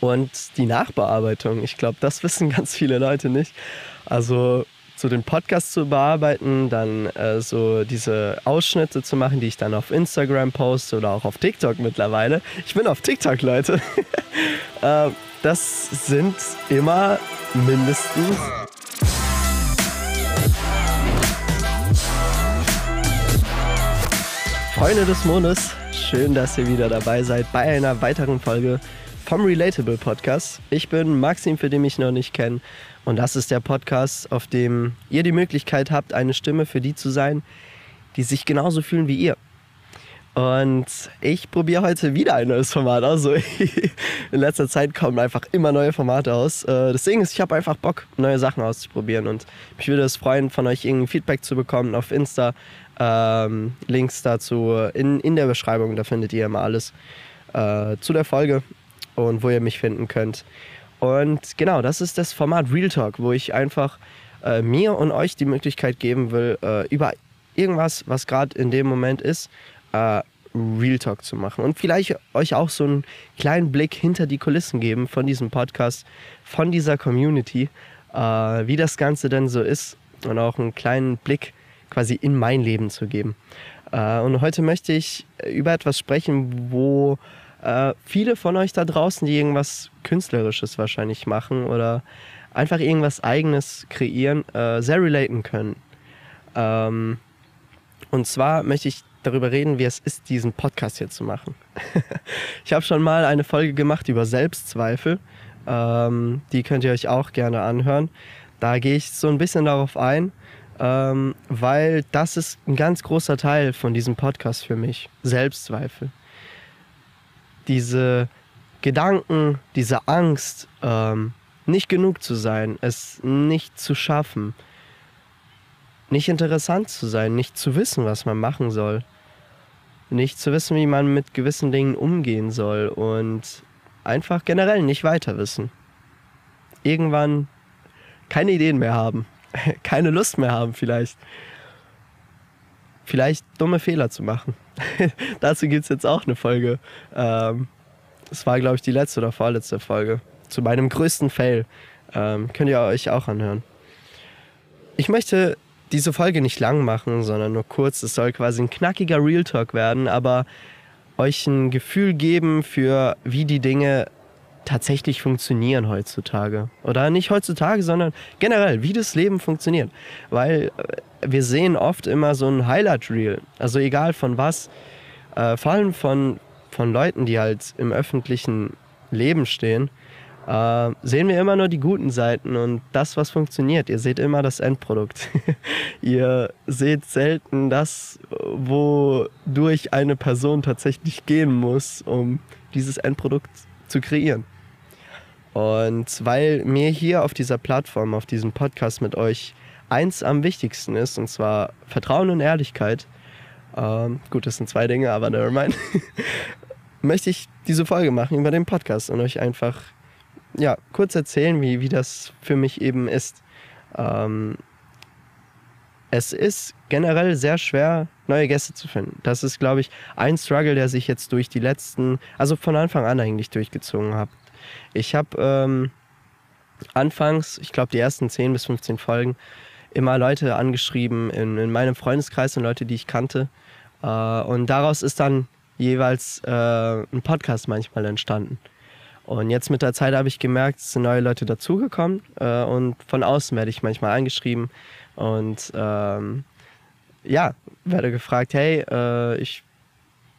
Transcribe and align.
und 0.00 0.30
die 0.56 0.66
Nachbearbeitung. 0.66 1.62
Ich 1.62 1.76
glaube, 1.76 1.96
das 2.00 2.22
wissen 2.22 2.50
ganz 2.56 2.74
viele 2.74 2.98
Leute 2.98 3.28
nicht. 3.28 3.52
Also 4.06 4.64
so 4.96 5.08
den 5.08 5.22
Podcast 5.22 5.72
zu 5.72 5.86
bearbeiten, 5.86 6.68
dann 6.70 7.06
äh, 7.06 7.40
so 7.40 7.84
diese 7.84 8.40
Ausschnitte 8.44 9.02
zu 9.02 9.14
machen, 9.14 9.38
die 9.38 9.46
ich 9.46 9.56
dann 9.56 9.74
auf 9.74 9.92
Instagram 9.92 10.50
poste 10.50 10.96
oder 10.96 11.10
auch 11.10 11.24
auf 11.24 11.38
TikTok 11.38 11.78
mittlerweile. 11.78 12.42
Ich 12.66 12.74
bin 12.74 12.86
auf 12.88 13.00
TikTok, 13.00 13.40
Leute. 13.42 13.80
äh, 14.82 15.10
das 15.42 16.06
sind 16.06 16.34
immer 16.68 17.20
mindestens 17.54 18.36
Freunde 24.74 25.04
des 25.04 25.24
Mondes, 25.24 25.70
schön, 25.92 26.34
dass 26.34 26.56
ihr 26.56 26.68
wieder 26.68 26.88
dabei 26.88 27.24
seid 27.24 27.50
bei 27.52 27.62
einer 27.62 28.00
weiteren 28.00 28.38
Folge 28.38 28.78
vom 29.28 29.44
Relatable 29.44 29.98
Podcast. 29.98 30.62
Ich 30.70 30.88
bin 30.88 31.20
Maxim, 31.20 31.58
für 31.58 31.68
den 31.68 31.84
ich 31.84 31.98
noch 31.98 32.12
nicht 32.12 32.32
kenne. 32.32 32.60
Und 33.04 33.16
das 33.16 33.36
ist 33.36 33.50
der 33.50 33.60
Podcast, 33.60 34.32
auf 34.32 34.46
dem 34.46 34.92
ihr 35.10 35.22
die 35.22 35.32
Möglichkeit 35.32 35.90
habt, 35.90 36.14
eine 36.14 36.32
Stimme 36.32 36.64
für 36.64 36.80
die 36.80 36.94
zu 36.94 37.10
sein, 37.10 37.42
die 38.16 38.22
sich 38.22 38.46
genauso 38.46 38.80
fühlen 38.80 39.06
wie 39.06 39.16
ihr. 39.16 39.36
Und 40.32 40.86
ich 41.20 41.50
probiere 41.50 41.82
heute 41.82 42.14
wieder 42.14 42.36
ein 42.36 42.48
neues 42.48 42.72
Format 42.72 43.04
aus. 43.04 43.26
Also 43.26 43.34
in 44.32 44.40
letzter 44.40 44.66
Zeit 44.66 44.94
kommen 44.94 45.18
einfach 45.18 45.42
immer 45.52 45.72
neue 45.72 45.92
Formate 45.92 46.32
aus. 46.32 46.64
Äh, 46.64 46.92
deswegen 46.94 47.20
ist, 47.20 47.34
ich 47.34 47.42
habe 47.42 47.54
einfach 47.54 47.76
Bock, 47.76 48.06
neue 48.16 48.38
Sachen 48.38 48.62
auszuprobieren. 48.62 49.26
Und 49.26 49.44
mich 49.76 49.88
würde 49.88 50.04
es 50.04 50.16
freuen, 50.16 50.48
von 50.48 50.66
euch 50.66 50.86
irgendwie 50.86 51.06
Feedback 51.06 51.44
zu 51.44 51.54
bekommen 51.54 51.94
auf 51.94 52.12
Insta. 52.12 52.54
Ähm, 52.98 53.74
Links 53.88 54.22
dazu 54.22 54.72
in, 54.94 55.20
in 55.20 55.36
der 55.36 55.48
Beschreibung, 55.48 55.96
da 55.96 56.04
findet 56.04 56.32
ihr 56.32 56.46
immer 56.46 56.62
alles 56.62 56.94
äh, 57.52 57.98
zu 58.00 58.14
der 58.14 58.24
Folge 58.24 58.62
und 59.26 59.42
wo 59.42 59.50
ihr 59.50 59.60
mich 59.60 59.78
finden 59.78 60.08
könnt. 60.08 60.44
Und 61.00 61.56
genau, 61.56 61.82
das 61.82 62.00
ist 62.00 62.18
das 62.18 62.32
Format 62.32 62.72
Real 62.72 62.88
Talk, 62.88 63.18
wo 63.18 63.32
ich 63.32 63.54
einfach 63.54 63.98
äh, 64.44 64.62
mir 64.62 64.96
und 64.96 65.12
euch 65.12 65.36
die 65.36 65.44
Möglichkeit 65.44 66.00
geben 66.00 66.30
will, 66.30 66.58
äh, 66.62 66.86
über 66.88 67.12
irgendwas, 67.54 68.04
was 68.06 68.26
gerade 68.26 68.58
in 68.58 68.70
dem 68.70 68.86
Moment 68.86 69.20
ist, 69.20 69.50
äh, 69.92 70.22
Real 70.54 70.98
Talk 70.98 71.24
zu 71.24 71.36
machen. 71.36 71.64
Und 71.64 71.78
vielleicht 71.78 72.16
euch 72.34 72.54
auch 72.54 72.68
so 72.68 72.84
einen 72.84 73.04
kleinen 73.38 73.70
Blick 73.70 73.94
hinter 73.94 74.26
die 74.26 74.38
Kulissen 74.38 74.80
geben 74.80 75.06
von 75.06 75.26
diesem 75.26 75.50
Podcast, 75.50 76.06
von 76.44 76.72
dieser 76.72 76.96
Community, 76.96 77.68
äh, 78.12 78.18
wie 78.18 78.76
das 78.76 78.96
Ganze 78.96 79.28
denn 79.28 79.48
so 79.48 79.62
ist 79.62 79.96
und 80.26 80.38
auch 80.38 80.58
einen 80.58 80.74
kleinen 80.74 81.16
Blick 81.18 81.52
quasi 81.90 82.14
in 82.14 82.36
mein 82.36 82.62
Leben 82.62 82.90
zu 82.90 83.06
geben. 83.06 83.36
Äh, 83.92 84.20
und 84.20 84.40
heute 84.40 84.62
möchte 84.62 84.92
ich 84.92 85.26
über 85.46 85.72
etwas 85.72 85.98
sprechen, 85.98 86.70
wo 86.70 87.18
äh, 87.68 87.94
viele 88.04 88.34
von 88.36 88.56
euch 88.56 88.72
da 88.72 88.86
draußen, 88.86 89.26
die 89.26 89.36
irgendwas 89.36 89.90
Künstlerisches 90.02 90.78
wahrscheinlich 90.78 91.26
machen 91.26 91.64
oder 91.66 92.02
einfach 92.54 92.78
irgendwas 92.78 93.22
Eigenes 93.22 93.86
kreieren, 93.90 94.48
äh, 94.54 94.80
sehr 94.80 95.02
relaten 95.02 95.42
können. 95.42 95.76
Ähm, 96.54 97.18
und 98.10 98.26
zwar 98.26 98.62
möchte 98.62 98.88
ich 98.88 99.04
darüber 99.22 99.52
reden, 99.52 99.78
wie 99.78 99.84
es 99.84 99.98
ist, 99.98 100.30
diesen 100.30 100.54
Podcast 100.54 100.96
hier 100.96 101.10
zu 101.10 101.24
machen. 101.24 101.54
ich 102.64 102.72
habe 102.72 102.82
schon 102.82 103.02
mal 103.02 103.26
eine 103.26 103.44
Folge 103.44 103.74
gemacht 103.74 104.08
über 104.08 104.24
Selbstzweifel. 104.24 105.18
Ähm, 105.66 106.40
die 106.52 106.62
könnt 106.62 106.84
ihr 106.84 106.92
euch 106.92 107.06
auch 107.06 107.32
gerne 107.32 107.60
anhören. 107.60 108.08
Da 108.60 108.78
gehe 108.78 108.96
ich 108.96 109.10
so 109.10 109.28
ein 109.28 109.36
bisschen 109.36 109.66
darauf 109.66 109.98
ein, 109.98 110.32
ähm, 110.80 111.34
weil 111.50 112.04
das 112.12 112.38
ist 112.38 112.58
ein 112.66 112.76
ganz 112.76 113.02
großer 113.02 113.36
Teil 113.36 113.74
von 113.74 113.92
diesem 113.92 114.16
Podcast 114.16 114.64
für 114.64 114.76
mich. 114.76 115.10
Selbstzweifel. 115.22 116.10
Diese 117.68 118.28
Gedanken, 118.80 119.58
diese 119.74 120.06
Angst, 120.08 120.68
ähm, 120.82 121.32
nicht 121.66 121.88
genug 121.88 122.22
zu 122.22 122.34
sein, 122.34 122.78
es 122.80 123.20
nicht 123.22 123.78
zu 123.78 123.94
schaffen, 123.94 124.54
nicht 126.10 126.28
interessant 126.28 126.88
zu 126.88 127.06
sein, 127.06 127.34
nicht 127.34 127.58
zu 127.58 127.76
wissen, 127.76 128.04
was 128.04 128.24
man 128.24 128.38
machen 128.38 128.70
soll, 128.70 129.04
nicht 130.10 130.38
zu 130.38 130.52
wissen, 130.52 130.76
wie 130.76 130.86
man 130.86 131.12
mit 131.12 131.34
gewissen 131.34 131.70
Dingen 131.70 131.94
umgehen 131.94 132.50
soll 132.50 132.88
und 132.88 133.62
einfach 134.04 134.44
generell 134.44 134.82
nicht 134.82 135.04
weiter 135.04 135.36
wissen. 135.36 135.70
Irgendwann 136.82 137.48
keine 138.28 138.52
Ideen 138.52 138.78
mehr 138.78 138.94
haben. 138.94 139.26
keine 139.82 140.10
Lust 140.10 140.38
mehr 140.38 140.52
haben 140.52 140.72
vielleicht. 140.72 141.18
Vielleicht 143.08 143.42
dumme 143.56 143.78
Fehler 143.78 144.10
zu 144.10 144.22
machen. 144.22 144.54
Dazu 145.40 145.66
gibt 145.66 145.84
es 145.84 145.88
jetzt 145.88 146.04
auch 146.04 146.26
eine 146.26 146.36
Folge. 146.36 146.78
Ähm, 147.16 147.68
das 148.28 148.44
war, 148.44 148.60
glaube 148.60 148.76
ich, 148.76 148.82
die 148.82 148.90
letzte 148.90 149.20
oder 149.20 149.32
vorletzte 149.32 149.80
Folge. 149.80 150.20
Zu 150.50 150.60
meinem 150.60 150.90
größten 150.90 151.30
Fail. 151.30 151.64
Ähm, 152.12 152.52
könnt 152.52 152.68
ihr 152.68 152.80
euch 152.80 153.08
auch 153.08 153.26
anhören. 153.26 153.62
Ich 154.98 155.08
möchte 155.08 155.56
diese 155.90 156.12
Folge 156.12 156.42
nicht 156.42 156.60
lang 156.60 156.84
machen, 156.84 157.22
sondern 157.22 157.54
nur 157.54 157.66
kurz. 157.66 158.02
Es 158.02 158.14
soll 158.14 158.30
quasi 158.32 158.60
ein 158.60 158.68
knackiger 158.68 159.24
Real 159.24 159.42
Talk 159.42 159.72
werden, 159.72 160.06
aber 160.06 160.44
euch 161.16 161.46
ein 161.46 161.70
Gefühl 161.70 162.12
geben 162.12 162.62
für, 162.62 163.16
wie 163.24 163.46
die 163.46 163.60
Dinge 163.60 164.08
tatsächlich 164.68 165.22
funktionieren 165.22 165.88
heutzutage. 165.88 166.68
Oder 166.82 167.08
nicht 167.10 167.30
heutzutage, 167.30 167.82
sondern 167.82 168.12
generell, 168.38 168.82
wie 168.82 168.92
das 168.92 169.14
Leben 169.14 169.40
funktioniert. 169.40 169.90
Weil 170.28 170.70
äh, 170.76 171.30
wir 171.32 171.42
sehen 171.42 171.76
oft 171.76 172.06
immer 172.06 172.34
so 172.34 172.48
ein 172.48 172.66
Highlight-Reel. 172.66 173.40
Also 173.58 173.78
egal 173.78 174.12
von 174.12 174.36
was. 174.36 174.68
Äh, 175.36 175.56
vor 175.56 175.72
allem 175.72 175.94
von, 175.94 176.38
von 176.70 176.92
Leuten, 176.92 177.24
die 177.24 177.38
halt 177.38 177.74
im 177.78 177.92
öffentlichen 177.92 178.76
Leben 179.10 179.46
stehen, 179.46 179.90
äh, 180.46 180.90
sehen 181.02 181.28
wir 181.28 181.40
immer 181.40 181.56
nur 181.56 181.68
die 181.68 181.80
guten 181.80 182.10
Seiten 182.10 182.54
und 182.54 182.82
das, 182.92 183.16
was 183.16 183.30
funktioniert. 183.30 183.88
Ihr 183.88 183.98
seht 183.98 184.18
immer 184.18 184.42
das 184.42 184.60
Endprodukt. 184.60 185.30
Ihr 186.02 186.52
seht 186.66 187.06
selten 187.06 187.70
das, 187.70 188.18
wodurch 188.30 189.94
eine 189.94 190.16
Person 190.16 190.60
tatsächlich 190.60 191.24
gehen 191.24 191.54
muss, 191.54 192.02
um 192.02 192.40
dieses 192.74 192.98
Endprodukt 192.98 193.50
zu 193.88 194.02
kreieren. 194.02 194.44
Und 195.58 196.24
weil 196.24 196.64
mir 196.64 196.88
hier 196.88 197.24
auf 197.24 197.34
dieser 197.34 197.58
Plattform, 197.58 198.14
auf 198.14 198.26
diesem 198.26 198.52
Podcast 198.52 199.02
mit 199.02 199.16
euch 199.16 199.56
eins 199.88 200.22
am 200.22 200.44
wichtigsten 200.44 200.94
ist, 200.94 201.18
und 201.18 201.26
zwar 201.26 201.72
Vertrauen 201.88 202.30
und 202.30 202.38
Ehrlichkeit, 202.38 203.08
ähm, 203.76 204.20
gut, 204.30 204.46
das 204.46 204.58
sind 204.58 204.68
zwei 204.68 204.86
Dinge, 204.86 205.10
aber 205.10 205.30
never 205.30 205.50
mind, 205.50 205.76
möchte 207.02 207.30
ich 207.30 207.48
diese 207.66 207.84
Folge 207.84 208.12
machen 208.12 208.38
über 208.38 208.52
den 208.52 208.66
Podcast 208.66 209.10
und 209.10 209.20
euch 209.20 209.40
einfach 209.40 209.82
ja, 210.56 210.76
kurz 210.92 211.16
erzählen, 211.16 211.60
wie, 211.60 211.80
wie 211.80 211.88
das 211.88 212.32
für 212.40 212.54
mich 212.54 212.80
eben 212.80 213.08
ist. 213.08 213.42
Ähm, 213.96 214.58
es 216.12 216.32
ist 216.32 216.72
generell 216.88 217.34
sehr 217.34 217.58
schwer, 217.58 218.06
neue 218.28 218.46
Gäste 218.46 218.74
zu 218.74 218.86
finden. 218.86 219.18
Das 219.24 219.42
ist, 219.42 219.58
glaube 219.58 219.80
ich, 219.80 219.90
ein 220.14 220.38
Struggle, 220.38 220.76
der 220.76 220.88
sich 220.88 221.08
jetzt 221.08 221.32
durch 221.32 221.48
die 221.48 221.58
letzten, 221.58 222.20
also 222.38 222.54
von 222.54 222.76
Anfang 222.76 223.06
an 223.06 223.18
eigentlich 223.18 223.50
durchgezogen 223.50 224.14
hat. 224.14 224.28
Ich 224.94 225.14
habe 225.14 225.28
ähm, 225.38 225.90
anfangs, 226.94 227.58
ich 227.58 227.72
glaube 227.72 227.90
die 227.90 227.98
ersten 227.98 228.30
10 228.30 228.52
bis 228.52 228.66
15 228.66 228.98
Folgen, 228.98 229.36
immer 229.92 230.18
Leute 230.18 230.56
angeschrieben 230.56 231.30
in, 231.30 231.58
in 231.58 231.72
meinem 231.72 231.94
Freundeskreis 231.94 232.56
und 232.56 232.62
Leute, 232.62 232.86
die 232.86 232.94
ich 232.94 233.06
kannte. 233.06 233.48
Äh, 234.02 234.06
und 234.06 234.66
daraus 234.66 235.02
ist 235.02 235.20
dann 235.20 235.48
jeweils 235.78 236.42
äh, 236.44 236.50
ein 236.50 237.22
Podcast 237.22 237.68
manchmal 237.68 238.04
entstanden. 238.04 238.58
Und 239.24 239.50
jetzt 239.50 239.70
mit 239.70 239.82
der 239.82 239.92
Zeit 239.92 240.14
habe 240.14 240.28
ich 240.28 240.38
gemerkt, 240.38 240.78
es 240.78 240.92
sind 240.92 241.02
neue 241.02 241.20
Leute 241.20 241.44
dazugekommen 241.44 242.22
äh, 242.40 242.62
und 242.62 242.96
von 243.06 243.22
außen 243.22 243.56
werde 243.56 243.68
ich 243.68 243.82
manchmal 243.82 244.16
angeschrieben 244.16 244.70
und 245.16 245.70
ähm, 245.74 246.44
ja, 247.24 247.54
werde 247.84 248.10
gefragt, 248.10 248.54
hey, 248.54 248.84
äh, 248.90 249.36
ich, 249.36 249.62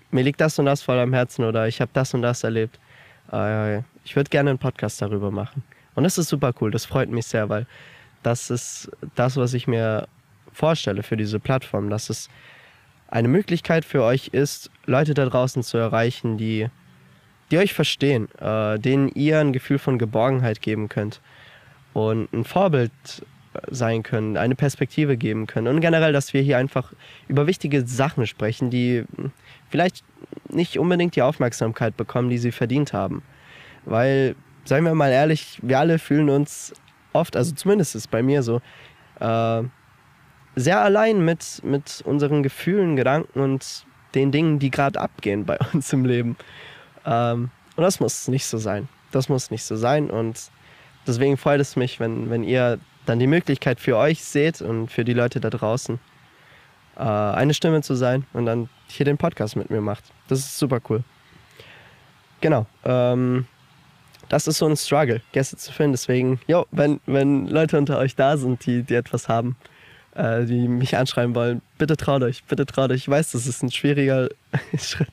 mir 0.10 0.24
liegt 0.24 0.42
das 0.42 0.58
und 0.58 0.66
das 0.66 0.82
voll 0.82 0.98
am 0.98 1.14
Herzen 1.14 1.46
oder 1.46 1.68
ich 1.68 1.82
habe 1.82 1.92
das 1.94 2.16
und 2.16 2.24
das 2.24 2.44
erlebt. 2.44 2.80
Äh, 3.32 3.80
ich 4.04 4.16
würde 4.16 4.30
gerne 4.30 4.52
einen 4.52 4.60
Podcast 4.60 5.02
darüber 5.02 5.32
machen. 5.32 5.64
Und 5.96 6.04
das 6.04 6.18
ist 6.18 6.30
super 6.30 6.54
cool, 6.62 6.72
das 6.72 6.86
freut 6.86 7.10
mich 7.10 7.26
sehr, 7.26 7.50
weil 7.50 7.66
das 8.24 8.50
ist 8.50 8.92
das, 9.16 9.38
was 9.38 9.54
ich 9.54 9.68
mir 9.68 10.08
vorstelle 10.52 11.04
für 11.04 11.18
diese 11.18 11.40
Plattform, 11.40 11.90
dass 11.90 12.10
es 12.10 12.30
eine 13.08 13.28
Möglichkeit 13.28 13.86
für 13.86 14.04
euch 14.04 14.28
ist, 14.30 14.70
Leute 14.86 15.14
da 15.14 15.26
draußen 15.26 15.64
zu 15.64 15.78
erreichen, 15.78 16.38
die, 16.38 16.68
die 17.50 17.58
euch 17.58 17.74
verstehen, 17.74 18.30
äh, 18.40 18.78
denen 18.80 19.10
ihr 19.10 19.40
ein 19.40 19.54
Gefühl 19.54 19.80
von 19.80 19.98
Geborgenheit 19.98 20.62
geben 20.62 20.90
könnt. 20.90 21.22
Und 21.94 22.32
ein 22.34 22.44
Vorbild 22.44 22.92
sein 23.70 24.04
können, 24.04 24.38
eine 24.38 24.56
Perspektive 24.56 25.18
geben 25.18 25.48
können 25.48 25.68
und 25.68 25.82
generell, 25.82 26.14
dass 26.14 26.34
wir 26.34 26.42
hier 26.42 26.58
einfach 26.58 26.94
über 27.28 27.48
wichtige 27.48 27.86
Sachen 27.86 28.28
sprechen, 28.28 28.70
die 28.70 29.06
vielleicht 29.70 30.04
nicht 30.50 30.78
unbedingt 30.78 31.16
die 31.16 31.22
Aufmerksamkeit 31.22 31.98
bekommen, 31.98 32.30
die 32.30 32.38
sie 32.38 32.52
verdient 32.52 32.94
haben. 32.94 33.24
Weil, 33.86 34.36
seien 34.66 34.84
wir 34.84 34.96
mal 34.96 35.12
ehrlich, 35.12 35.60
wir 35.62 35.80
alle 35.80 36.00
fühlen 36.00 36.30
uns 36.30 36.74
oft, 37.14 37.36
also 37.36 37.54
zumindest 37.54 37.96
ist 37.96 38.12
bei 38.12 38.22
mir 38.22 38.44
so, 38.44 38.62
äh, 39.20 39.64
sehr 40.56 40.82
allein 40.82 41.24
mit, 41.24 41.62
mit 41.64 42.02
unseren 42.06 42.44
Gefühlen, 42.44 42.96
Gedanken 42.96 43.40
und 43.40 43.86
den 44.16 44.32
Dingen, 44.32 44.60
die 44.60 44.72
gerade 44.72 45.00
abgehen 45.00 45.46
bei 45.46 45.58
uns 45.74 45.92
im 45.94 46.06
Leben. 46.06 46.36
Ähm, 47.06 47.50
und 47.76 47.84
das 47.84 48.00
muss 48.00 48.28
nicht 48.28 48.46
so 48.46 48.58
sein. 48.58 48.90
das 49.12 49.30
muss 49.30 49.52
nicht 49.52 49.64
so 49.64 49.76
sein. 49.76 50.10
Und 50.10 50.52
deswegen 51.08 51.38
freut 51.38 51.62
es 51.62 51.76
mich, 51.76 52.00
wenn, 52.00 52.30
wenn 52.30 52.44
ihr 52.44 52.80
dann 53.10 53.20
die 53.20 53.28
Möglichkeit 53.28 53.80
für 53.80 53.98
euch 53.98 54.24
seht 54.24 54.62
und 54.62 54.90
für 54.90 55.04
die 55.04 55.14
Leute 55.14 55.40
da 55.40 55.50
draußen, 55.50 56.00
äh, 56.96 57.02
eine 57.02 57.54
Stimme 57.54 57.82
zu 57.82 57.96
sein 57.96 58.26
und 58.34 58.46
dann 58.46 58.70
hier 58.88 59.06
den 59.06 59.18
Podcast 59.18 59.56
mit 59.56 59.70
mir 59.70 59.82
macht. 59.82 60.04
Das 60.28 60.40
ist 60.40 60.58
super 60.58 60.80
cool. 60.90 61.04
Genau. 62.42 62.68
Ähm, 62.86 63.46
das 64.30 64.48
ist 64.48 64.60
so 64.60 64.68
ein 64.68 64.78
Struggle, 64.78 65.22
Gäste 65.32 65.58
zu 65.58 65.74
finden. 65.74 65.94
Deswegen, 65.94 66.40
jo, 66.48 66.68
wenn, 66.72 67.00
wenn 67.08 67.48
Leute 67.48 67.78
unter 67.78 67.98
euch 67.98 68.16
da 68.16 68.38
sind, 68.38 68.64
die, 68.66 68.84
die 68.84 68.94
etwas 68.94 69.28
haben, 69.28 69.56
äh, 70.14 70.46
die 70.46 70.68
mich 70.68 70.96
anschreiben 70.96 71.34
wollen, 71.34 71.62
bitte 71.80 71.98
traut 71.98 72.22
euch, 72.22 72.44
bitte 72.44 72.68
traut 72.68 72.92
euch. 72.92 73.02
Ich 73.02 73.10
weiß, 73.10 73.32
das 73.32 73.48
ist 73.48 73.64
ein 73.64 73.72
schwieriger 73.72 74.30
Schritt, 74.78 75.10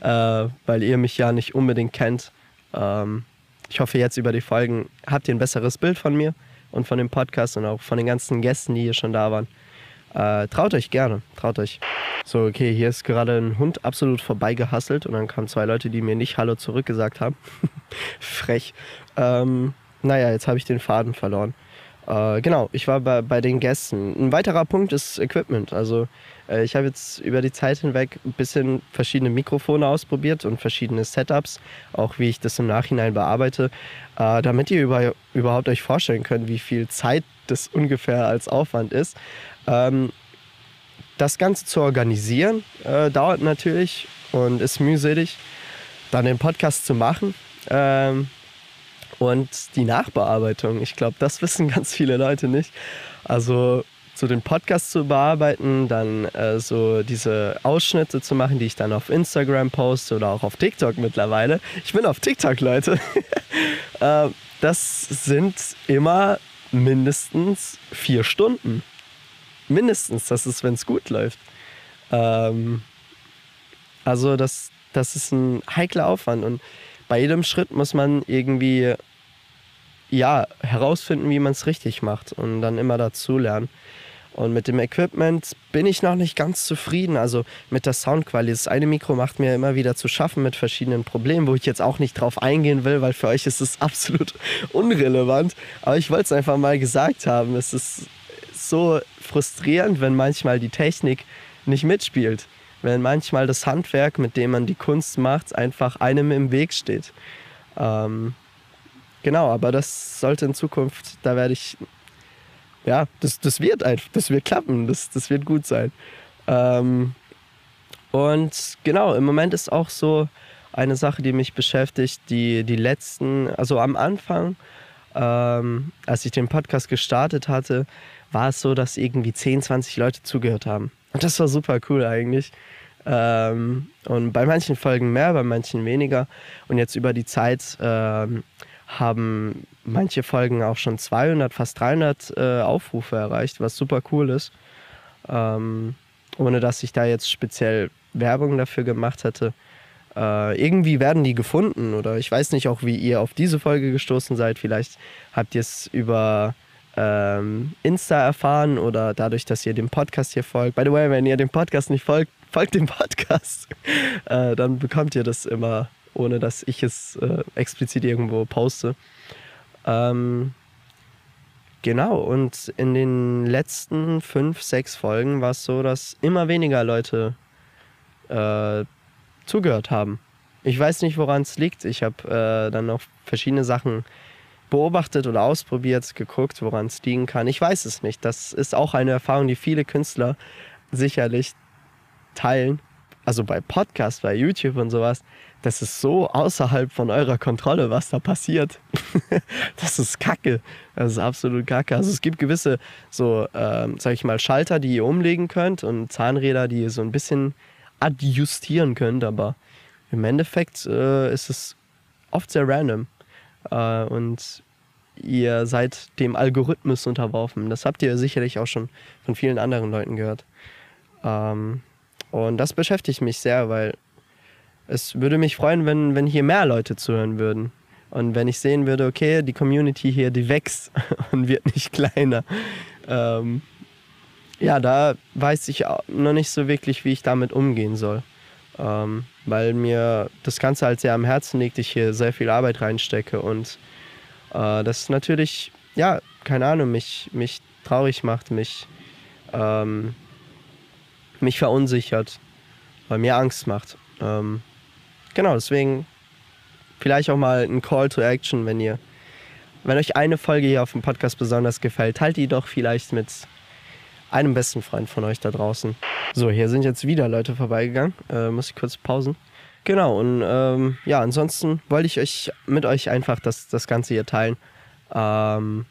äh, 0.00 0.48
weil 0.66 0.84
ihr 0.84 0.98
mich 0.98 1.18
ja 1.18 1.32
nicht 1.32 1.56
unbedingt 1.56 1.92
kennt. 1.92 2.30
Ähm, 2.72 3.24
ich 3.68 3.80
hoffe, 3.80 3.98
jetzt 3.98 4.16
über 4.18 4.30
die 4.30 4.40
Folgen 4.40 4.88
habt 5.04 5.26
ihr 5.26 5.34
ein 5.34 5.38
besseres 5.38 5.76
Bild 5.76 5.98
von 5.98 6.14
mir 6.14 6.32
und 6.74 6.88
von 6.88 6.98
dem 6.98 7.08
Podcast 7.08 7.56
und 7.56 7.64
auch 7.64 7.80
von 7.80 7.96
den 7.96 8.06
ganzen 8.06 8.42
Gästen, 8.42 8.74
die 8.74 8.82
hier 8.82 8.94
schon 8.94 9.12
da 9.12 9.30
waren. 9.30 9.46
Äh, 10.12 10.48
traut 10.48 10.74
euch 10.74 10.90
gerne, 10.90 11.22
traut 11.36 11.58
euch. 11.58 11.80
So, 12.24 12.46
okay, 12.46 12.74
hier 12.74 12.88
ist 12.88 13.04
gerade 13.04 13.38
ein 13.38 13.58
Hund 13.58 13.84
absolut 13.84 14.20
vorbeigehasselt 14.20 15.06
und 15.06 15.12
dann 15.12 15.28
kamen 15.28 15.46
zwei 15.46 15.66
Leute, 15.66 15.88
die 15.88 16.02
mir 16.02 16.16
nicht 16.16 16.36
Hallo 16.36 16.56
zurückgesagt 16.56 17.20
haben. 17.20 17.36
Frech. 18.20 18.74
Ähm, 19.16 19.74
naja, 20.02 20.30
jetzt 20.30 20.48
habe 20.48 20.58
ich 20.58 20.64
den 20.64 20.80
Faden 20.80 21.14
verloren. 21.14 21.54
Äh, 22.06 22.40
genau, 22.40 22.68
ich 22.72 22.86
war 22.86 23.00
bei, 23.00 23.22
bei 23.22 23.40
den 23.40 23.60
Gästen. 23.60 24.14
Ein 24.18 24.32
weiterer 24.32 24.64
Punkt 24.64 24.92
ist 24.92 25.18
Equipment. 25.18 25.72
Also 25.72 26.08
äh, 26.48 26.64
ich 26.64 26.76
habe 26.76 26.86
jetzt 26.86 27.18
über 27.20 27.40
die 27.40 27.52
Zeit 27.52 27.78
hinweg 27.78 28.18
ein 28.24 28.32
bisschen 28.32 28.82
verschiedene 28.92 29.30
Mikrofone 29.30 29.86
ausprobiert 29.86 30.44
und 30.44 30.60
verschiedene 30.60 31.04
Setups, 31.04 31.60
auch 31.92 32.18
wie 32.18 32.28
ich 32.28 32.40
das 32.40 32.58
im 32.58 32.66
Nachhinein 32.66 33.14
bearbeite, 33.14 33.70
äh, 34.18 34.42
damit 34.42 34.70
ihr 34.70 34.82
über, 34.82 35.14
überhaupt 35.32 35.68
euch 35.68 35.82
vorstellen 35.82 36.22
könnt, 36.22 36.48
wie 36.48 36.58
viel 36.58 36.88
Zeit 36.88 37.24
das 37.46 37.68
ungefähr 37.68 38.26
als 38.26 38.48
Aufwand 38.48 38.92
ist. 38.92 39.16
Ähm, 39.66 40.12
das 41.18 41.38
Ganze 41.38 41.64
zu 41.64 41.80
organisieren 41.80 42.64
äh, 42.84 43.10
dauert 43.10 43.40
natürlich 43.40 44.08
und 44.32 44.60
ist 44.60 44.80
mühselig. 44.80 45.36
Dann 46.10 46.24
den 46.26 46.38
Podcast 46.38 46.86
zu 46.86 46.94
machen 46.94 47.34
ähm, 47.70 48.28
und 49.18 49.48
die 49.76 49.84
Nachbearbeitung. 49.84 50.80
Ich 50.82 50.96
glaube, 50.96 51.16
das 51.18 51.42
wissen 51.42 51.68
ganz 51.68 51.94
viele 51.94 52.16
Leute 52.16 52.48
nicht. 52.48 52.72
Also 53.24 53.84
so 54.14 54.26
den 54.28 54.42
Podcast 54.42 54.90
zu 54.92 55.04
bearbeiten, 55.04 55.88
dann 55.88 56.26
äh, 56.26 56.60
so 56.60 57.02
diese 57.02 57.58
Ausschnitte 57.64 58.20
zu 58.20 58.34
machen, 58.34 58.58
die 58.58 58.66
ich 58.66 58.76
dann 58.76 58.92
auf 58.92 59.10
Instagram 59.10 59.70
poste 59.70 60.16
oder 60.16 60.28
auch 60.28 60.44
auf 60.44 60.56
TikTok 60.56 60.98
mittlerweile. 60.98 61.60
Ich 61.84 61.92
bin 61.92 62.06
auf 62.06 62.20
TikTok, 62.20 62.60
Leute. 62.60 63.00
äh, 64.00 64.28
das 64.60 65.00
sind 65.08 65.54
immer 65.88 66.38
mindestens 66.70 67.78
vier 67.90 68.24
Stunden. 68.24 68.82
Mindestens, 69.68 70.26
das 70.26 70.46
ist, 70.46 70.62
wenn 70.62 70.74
es 70.74 70.86
gut 70.86 71.10
läuft. 71.10 71.38
Ähm, 72.12 72.82
also 74.04 74.36
das, 74.36 74.70
das 74.92 75.16
ist 75.16 75.32
ein 75.32 75.62
heikler 75.74 76.06
Aufwand 76.06 76.44
und 76.44 76.60
bei 77.08 77.20
jedem 77.20 77.42
Schritt 77.42 77.70
muss 77.70 77.94
man 77.94 78.22
irgendwie 78.26 78.94
ja, 80.10 80.46
herausfinden, 80.60 81.28
wie 81.30 81.38
man 81.38 81.52
es 81.52 81.66
richtig 81.66 82.02
macht 82.02 82.32
und 82.32 82.60
dann 82.60 82.78
immer 82.78 82.98
dazulernen. 82.98 83.68
Und 84.34 84.52
mit 84.52 84.66
dem 84.66 84.80
Equipment 84.80 85.52
bin 85.70 85.86
ich 85.86 86.02
noch 86.02 86.16
nicht 86.16 86.34
ganz 86.34 86.64
zufrieden. 86.64 87.16
Also 87.16 87.44
mit 87.70 87.86
der 87.86 87.92
Soundqualität. 87.92 88.54
Das 88.54 88.68
eine 88.68 88.86
Mikro 88.86 89.14
macht 89.14 89.38
mir 89.38 89.54
immer 89.54 89.76
wieder 89.76 89.94
zu 89.94 90.08
schaffen 90.08 90.42
mit 90.42 90.56
verschiedenen 90.56 91.04
Problemen, 91.04 91.46
wo 91.46 91.54
ich 91.54 91.64
jetzt 91.64 91.80
auch 91.80 92.00
nicht 92.00 92.14
drauf 92.14 92.42
eingehen 92.42 92.84
will, 92.84 93.00
weil 93.00 93.12
für 93.12 93.28
euch 93.28 93.46
ist 93.46 93.60
es 93.60 93.80
absolut 93.80 94.34
unrelevant. 94.72 95.54
Aber 95.82 95.96
ich 95.96 96.10
wollte 96.10 96.24
es 96.24 96.32
einfach 96.32 96.56
mal 96.56 96.80
gesagt 96.80 97.28
haben. 97.28 97.54
Es 97.54 97.72
ist 97.72 98.06
so 98.52 99.00
frustrierend, 99.20 100.00
wenn 100.00 100.16
manchmal 100.16 100.58
die 100.58 100.68
Technik 100.68 101.24
nicht 101.64 101.84
mitspielt. 101.84 102.46
Wenn 102.84 103.02
manchmal 103.02 103.46
das 103.46 103.66
Handwerk, 103.66 104.18
mit 104.18 104.36
dem 104.36 104.52
man 104.52 104.66
die 104.66 104.74
Kunst 104.74 105.18
macht, 105.18 105.54
einfach 105.56 105.96
einem 105.96 106.30
im 106.30 106.52
Weg 106.52 106.72
steht. 106.72 107.12
Ähm, 107.76 108.34
genau, 109.22 109.50
aber 109.50 109.72
das 109.72 110.20
sollte 110.20 110.44
in 110.44 110.54
Zukunft, 110.54 111.18
da 111.22 111.34
werde 111.34 111.54
ich 111.54 111.76
ja, 112.84 113.06
das, 113.20 113.40
das 113.40 113.60
wird 113.60 113.82
einfach, 113.82 114.08
das 114.12 114.30
wird 114.30 114.44
klappen, 114.44 114.86
das, 114.86 115.10
das 115.10 115.30
wird 115.30 115.44
gut 115.44 115.66
sein. 115.66 115.92
Ähm, 116.46 117.14
und 118.12 118.78
genau, 118.84 119.14
im 119.14 119.24
Moment 119.24 119.54
ist 119.54 119.72
auch 119.72 119.88
so 119.88 120.28
eine 120.72 120.96
Sache, 120.96 121.22
die 121.22 121.32
mich 121.32 121.54
beschäftigt, 121.54 122.20
die, 122.28 122.64
die 122.64 122.76
letzten, 122.76 123.48
also 123.56 123.80
am 123.80 123.96
Anfang, 123.96 124.56
ähm, 125.14 125.92
als 126.06 126.24
ich 126.26 126.32
den 126.32 126.48
Podcast 126.48 126.88
gestartet 126.88 127.48
hatte, 127.48 127.86
war 128.32 128.48
es 128.48 128.60
so, 128.60 128.74
dass 128.74 128.96
irgendwie 128.96 129.32
10, 129.32 129.62
20 129.62 129.96
Leute 129.96 130.22
zugehört 130.22 130.66
haben. 130.66 130.90
Und 131.14 131.22
das 131.22 131.40
war 131.40 131.48
super 131.48 131.78
cool 131.88 132.04
eigentlich. 132.04 132.52
Ähm, 133.06 133.86
und 134.06 134.32
bei 134.32 134.44
manchen 134.44 134.76
Folgen 134.76 135.12
mehr, 135.12 135.32
bei 135.32 135.44
manchen 135.44 135.84
weniger. 135.84 136.26
Und 136.68 136.76
jetzt 136.76 136.96
über 136.96 137.12
die 137.12 137.24
Zeit 137.24 137.78
ähm, 137.80 138.42
haben 138.88 139.66
manche 139.84 140.22
Folgen 140.22 140.62
auch 140.62 140.76
schon 140.76 140.98
200, 140.98 141.54
fast 141.54 141.78
300 141.78 142.34
äh, 142.36 142.60
Aufrufe 142.60 143.16
erreicht, 143.16 143.60
was 143.60 143.76
super 143.76 144.02
cool 144.10 144.28
ist. 144.28 144.52
Ähm, 145.28 145.94
ohne 146.36 146.58
dass 146.58 146.82
ich 146.82 146.92
da 146.92 147.04
jetzt 147.04 147.30
speziell 147.30 147.90
Werbung 148.12 148.58
dafür 148.58 148.82
gemacht 148.82 149.22
hätte. 149.22 149.52
Äh, 150.16 150.60
irgendwie 150.60 150.98
werden 150.98 151.22
die 151.22 151.34
gefunden 151.34 151.94
oder 151.94 152.18
ich 152.18 152.30
weiß 152.30 152.50
nicht 152.50 152.66
auch, 152.66 152.82
wie 152.82 152.96
ihr 152.96 153.20
auf 153.20 153.34
diese 153.34 153.60
Folge 153.60 153.92
gestoßen 153.92 154.36
seid. 154.36 154.58
Vielleicht 154.58 154.98
habt 155.32 155.54
ihr 155.54 155.60
es 155.60 155.88
über 155.92 156.54
ähm, 156.96 157.72
Insta 157.82 158.16
erfahren 158.24 158.78
oder 158.78 159.14
dadurch, 159.14 159.44
dass 159.44 159.66
ihr 159.66 159.74
dem 159.74 159.88
Podcast 159.88 160.32
hier 160.32 160.44
folgt. 160.44 160.76
By 160.76 160.82
the 160.84 160.92
way, 160.92 161.10
wenn 161.10 161.26
ihr 161.26 161.36
dem 161.36 161.48
Podcast 161.48 161.90
nicht 161.90 162.04
folgt, 162.04 162.30
folgt 162.50 162.74
dem 162.74 162.86
Podcast. 162.86 163.68
äh, 164.26 164.54
dann 164.56 164.78
bekommt 164.78 165.14
ihr 165.14 165.24
das 165.24 165.46
immer 165.46 165.88
ohne 166.14 166.38
dass 166.38 166.62
ich 166.62 166.82
es 166.82 167.16
äh, 167.16 167.42
explizit 167.54 168.04
irgendwo 168.04 168.44
poste. 168.44 168.94
Ähm, 169.84 170.54
genau, 171.82 172.18
und 172.18 172.72
in 172.76 172.94
den 172.94 173.46
letzten 173.46 174.20
fünf, 174.20 174.62
sechs 174.62 174.96
Folgen 174.96 175.40
war 175.40 175.50
es 175.50 175.64
so, 175.64 175.82
dass 175.82 176.16
immer 176.20 176.48
weniger 176.48 176.84
Leute 176.84 177.34
äh, 178.28 178.84
zugehört 179.44 179.90
haben. 179.90 180.20
Ich 180.62 180.78
weiß 180.78 181.02
nicht, 181.02 181.18
woran 181.18 181.42
es 181.42 181.58
liegt. 181.58 181.84
Ich 181.84 182.02
habe 182.02 182.68
äh, 182.68 182.70
dann 182.70 182.86
noch 182.86 183.02
verschiedene 183.26 183.64
Sachen 183.64 184.04
beobachtet 184.74 185.26
oder 185.26 185.42
ausprobiert, 185.42 186.14
geguckt, 186.14 186.62
woran 186.62 186.86
es 186.86 187.02
liegen 187.02 187.26
kann. 187.26 187.46
Ich 187.46 187.60
weiß 187.60 187.84
es 187.84 188.02
nicht. 188.02 188.24
Das 188.24 188.52
ist 188.52 188.74
auch 188.74 188.94
eine 188.94 189.12
Erfahrung, 189.12 189.48
die 189.48 189.56
viele 189.56 189.84
Künstler 189.84 190.36
sicherlich 190.92 191.52
teilen. 192.34 192.80
Also 193.24 193.44
bei 193.44 193.60
Podcasts, 193.60 194.20
bei 194.20 194.34
YouTube 194.34 194.76
und 194.76 194.90
sowas 194.90 195.22
das 195.64 195.80
ist 195.80 196.02
so 196.02 196.28
außerhalb 196.28 196.92
von 196.92 197.10
eurer 197.10 197.38
Kontrolle, 197.38 197.88
was 197.88 198.10
da 198.10 198.18
passiert. 198.18 198.80
das 199.76 199.98
ist 199.98 200.20
Kacke. 200.20 200.60
Das 200.94 201.12
ist 201.12 201.18
absolut 201.18 201.66
Kacke. 201.66 201.96
Also 201.96 202.10
es 202.10 202.20
gibt 202.20 202.38
gewisse, 202.38 202.78
so, 203.08 203.48
ähm, 203.54 203.96
sag 203.98 204.12
ich 204.12 204.24
mal, 204.24 204.38
Schalter, 204.38 204.78
die 204.78 204.96
ihr 204.96 205.06
umlegen 205.06 205.48
könnt 205.48 205.82
und 205.82 206.12
Zahnräder, 206.12 206.68
die 206.68 206.82
ihr 206.82 206.90
so 206.90 207.00
ein 207.00 207.12
bisschen 207.12 207.54
adjustieren 207.98 208.94
könnt, 208.94 209.24
aber 209.24 209.56
im 210.12 210.24
Endeffekt 210.24 210.84
äh, 210.84 211.32
ist 211.32 211.48
es 211.48 211.76
oft 212.30 212.50
sehr 212.50 212.68
random. 212.68 213.06
Äh, 213.70 214.04
und 214.04 214.62
ihr 215.16 215.66
seid 215.66 216.08
dem 216.18 216.36
Algorithmus 216.36 217.06
unterworfen. 217.06 217.70
Das 217.70 217.84
habt 217.84 218.02
ihr 218.02 218.18
sicherlich 218.18 218.58
auch 218.58 218.66
schon 218.66 218.88
von 219.24 219.34
vielen 219.34 219.58
anderen 219.58 219.90
Leuten 219.90 220.16
gehört. 220.16 220.44
Ähm, 221.22 221.82
und 222.30 222.58
das 222.58 222.72
beschäftigt 222.72 223.20
mich 223.20 223.38
sehr, 223.38 223.68
weil 223.68 223.94
es 224.86 225.20
würde 225.20 225.38
mich 225.38 225.56
freuen, 225.56 225.86
wenn, 225.86 226.14
wenn 226.14 226.26
hier 226.26 226.42
mehr 226.42 226.66
Leute 226.66 226.96
zuhören 226.96 227.38
würden. 227.38 227.72
Und 228.10 228.34
wenn 228.34 228.48
ich 228.48 228.58
sehen 228.58 228.86
würde, 228.86 229.06
okay, 229.06 229.42
die 229.42 229.52
Community 229.52 230.12
hier, 230.12 230.30
die 230.30 230.48
wächst 230.48 230.92
und 231.32 231.48
wird 231.48 231.64
nicht 231.74 231.92
kleiner. 231.92 232.44
Ähm, 233.08 233.62
ja, 234.60 234.78
da 234.80 235.14
weiß 235.34 235.68
ich 235.68 235.84
noch 236.08 236.32
nicht 236.32 236.50
so 236.50 236.68
wirklich, 236.68 237.04
wie 237.04 237.12
ich 237.12 237.22
damit 237.22 237.52
umgehen 237.52 237.96
soll. 237.96 238.22
Ähm, 238.78 239.24
weil 239.46 239.72
mir 239.72 240.30
das 240.42 240.58
Ganze 240.58 240.86
halt 240.86 241.00
sehr 241.00 241.14
am 241.14 241.24
Herzen 241.24 241.60
liegt, 241.60 241.78
ich 241.78 241.90
hier 241.90 242.12
sehr 242.12 242.32
viel 242.32 242.50
Arbeit 242.50 242.80
reinstecke 242.80 243.40
und 243.40 243.78
äh, 244.52 244.82
das 244.82 245.08
natürlich, 245.08 245.70
ja, 245.94 246.20
keine 246.42 246.66
Ahnung, 246.66 246.90
mich, 246.90 247.30
mich 247.32 247.60
traurig 247.84 248.24
macht, 248.24 248.50
mich, 248.50 248.86
ähm, 249.52 250.14
mich 251.40 251.58
verunsichert, 251.58 252.40
weil 253.08 253.18
mir 253.18 253.36
Angst 253.36 253.66
macht. 253.66 253.96
Ähm, 254.20 254.62
genau, 255.34 255.54
deswegen 255.54 256.06
vielleicht 256.98 257.30
auch 257.30 257.36
mal 257.36 257.64
ein 257.64 257.82
Call 257.82 258.08
to 258.08 258.22
Action, 258.22 258.66
wenn 258.66 258.80
ihr, 258.80 258.98
wenn 259.84 259.98
euch 259.98 260.16
eine 260.16 260.38
Folge 260.38 260.66
hier 260.66 260.82
auf 260.82 260.92
dem 260.92 261.02
Podcast 261.02 261.38
besonders 261.38 261.80
gefällt, 261.80 262.16
teilt 262.16 262.36
die 262.36 262.46
doch 262.46 262.66
vielleicht 262.66 263.12
mit 263.12 263.28
einem 264.30 264.54
besten 264.54 264.82
Freund 264.82 265.08
von 265.08 265.22
euch 265.24 265.38
da 265.38 265.50
draußen. 265.50 265.94
So, 266.36 266.50
hier 266.50 266.68
sind 266.68 266.82
jetzt 266.82 267.06
wieder 267.06 267.28
Leute 267.28 267.54
vorbeigegangen. 267.54 268.12
Äh, 268.28 268.50
muss 268.50 268.70
ich 268.70 268.74
kurz 268.74 268.96
pausen. 268.96 269.36
Genau, 269.84 270.18
und 270.18 270.42
ähm, 270.44 270.98
ja, 271.04 271.20
ansonsten 271.20 271.80
wollte 271.88 272.06
ich 272.06 272.18
euch 272.18 272.50
mit 272.66 272.84
euch 272.84 273.08
einfach 273.08 273.38
das, 273.38 273.68
das 273.68 273.86
Ganze 273.86 274.14
hier 274.14 274.26
teilen. 274.26 274.56
Ähm, 275.14 275.86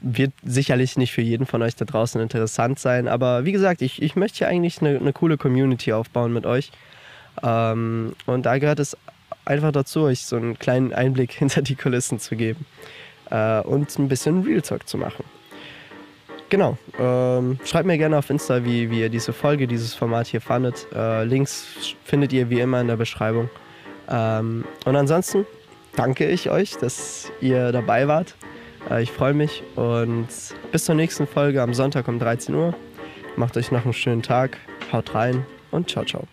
wird 0.00 0.32
sicherlich 0.42 0.96
nicht 0.96 1.12
für 1.12 1.20
jeden 1.20 1.44
von 1.44 1.60
euch 1.60 1.76
da 1.76 1.84
draußen 1.84 2.18
interessant 2.18 2.78
sein, 2.78 3.08
aber 3.08 3.44
wie 3.44 3.52
gesagt, 3.52 3.82
ich, 3.82 4.00
ich 4.00 4.16
möchte 4.16 4.38
hier 4.38 4.48
eigentlich 4.48 4.80
eine, 4.80 4.96
eine 4.96 5.12
coole 5.12 5.36
Community 5.36 5.92
aufbauen 5.92 6.32
mit 6.32 6.46
euch. 6.46 6.70
Ähm, 7.42 8.14
und 8.24 8.46
da 8.46 8.56
gehört 8.56 8.78
es 8.78 8.96
einfach 9.44 9.72
dazu, 9.72 10.04
euch 10.04 10.24
so 10.24 10.36
einen 10.36 10.58
kleinen 10.58 10.94
Einblick 10.94 11.32
hinter 11.38 11.60
die 11.60 11.76
Kulissen 11.76 12.18
zu 12.20 12.36
geben 12.36 12.64
äh, 13.30 13.60
und 13.60 13.98
ein 13.98 14.08
bisschen 14.08 14.44
Real 14.44 14.62
Talk 14.62 14.88
zu 14.88 14.96
machen. 14.96 15.24
Genau. 16.50 16.78
Ähm, 16.98 17.58
schreibt 17.64 17.86
mir 17.86 17.98
gerne 17.98 18.16
auf 18.18 18.30
Insta, 18.30 18.64
wie, 18.64 18.90
wie 18.90 19.00
ihr 19.00 19.10
diese 19.10 19.32
Folge, 19.32 19.66
dieses 19.66 19.94
Format 19.94 20.26
hier 20.26 20.40
fandet. 20.40 20.86
Äh, 20.94 21.24
Links 21.24 21.66
findet 22.04 22.32
ihr 22.32 22.48
wie 22.48 22.60
immer 22.60 22.80
in 22.80 22.88
der 22.88 22.96
Beschreibung. 22.96 23.50
Ähm, 24.08 24.64
und 24.84 24.96
ansonsten 24.96 25.46
danke 25.94 26.28
ich 26.28 26.50
euch, 26.50 26.76
dass 26.78 27.30
ihr 27.40 27.72
dabei 27.72 28.08
wart. 28.08 28.34
Äh, 28.90 29.02
ich 29.02 29.12
freue 29.12 29.34
mich 29.34 29.62
und 29.76 30.28
bis 30.72 30.84
zur 30.84 30.94
nächsten 30.94 31.26
Folge 31.26 31.62
am 31.62 31.74
Sonntag 31.74 32.08
um 32.08 32.18
13 32.18 32.54
Uhr. 32.54 32.74
Macht 33.36 33.56
euch 33.56 33.70
noch 33.70 33.84
einen 33.84 33.92
schönen 33.92 34.22
Tag, 34.22 34.56
haut 34.92 35.14
rein 35.14 35.44
und 35.70 35.90
ciao, 35.90 36.04
ciao. 36.04 36.24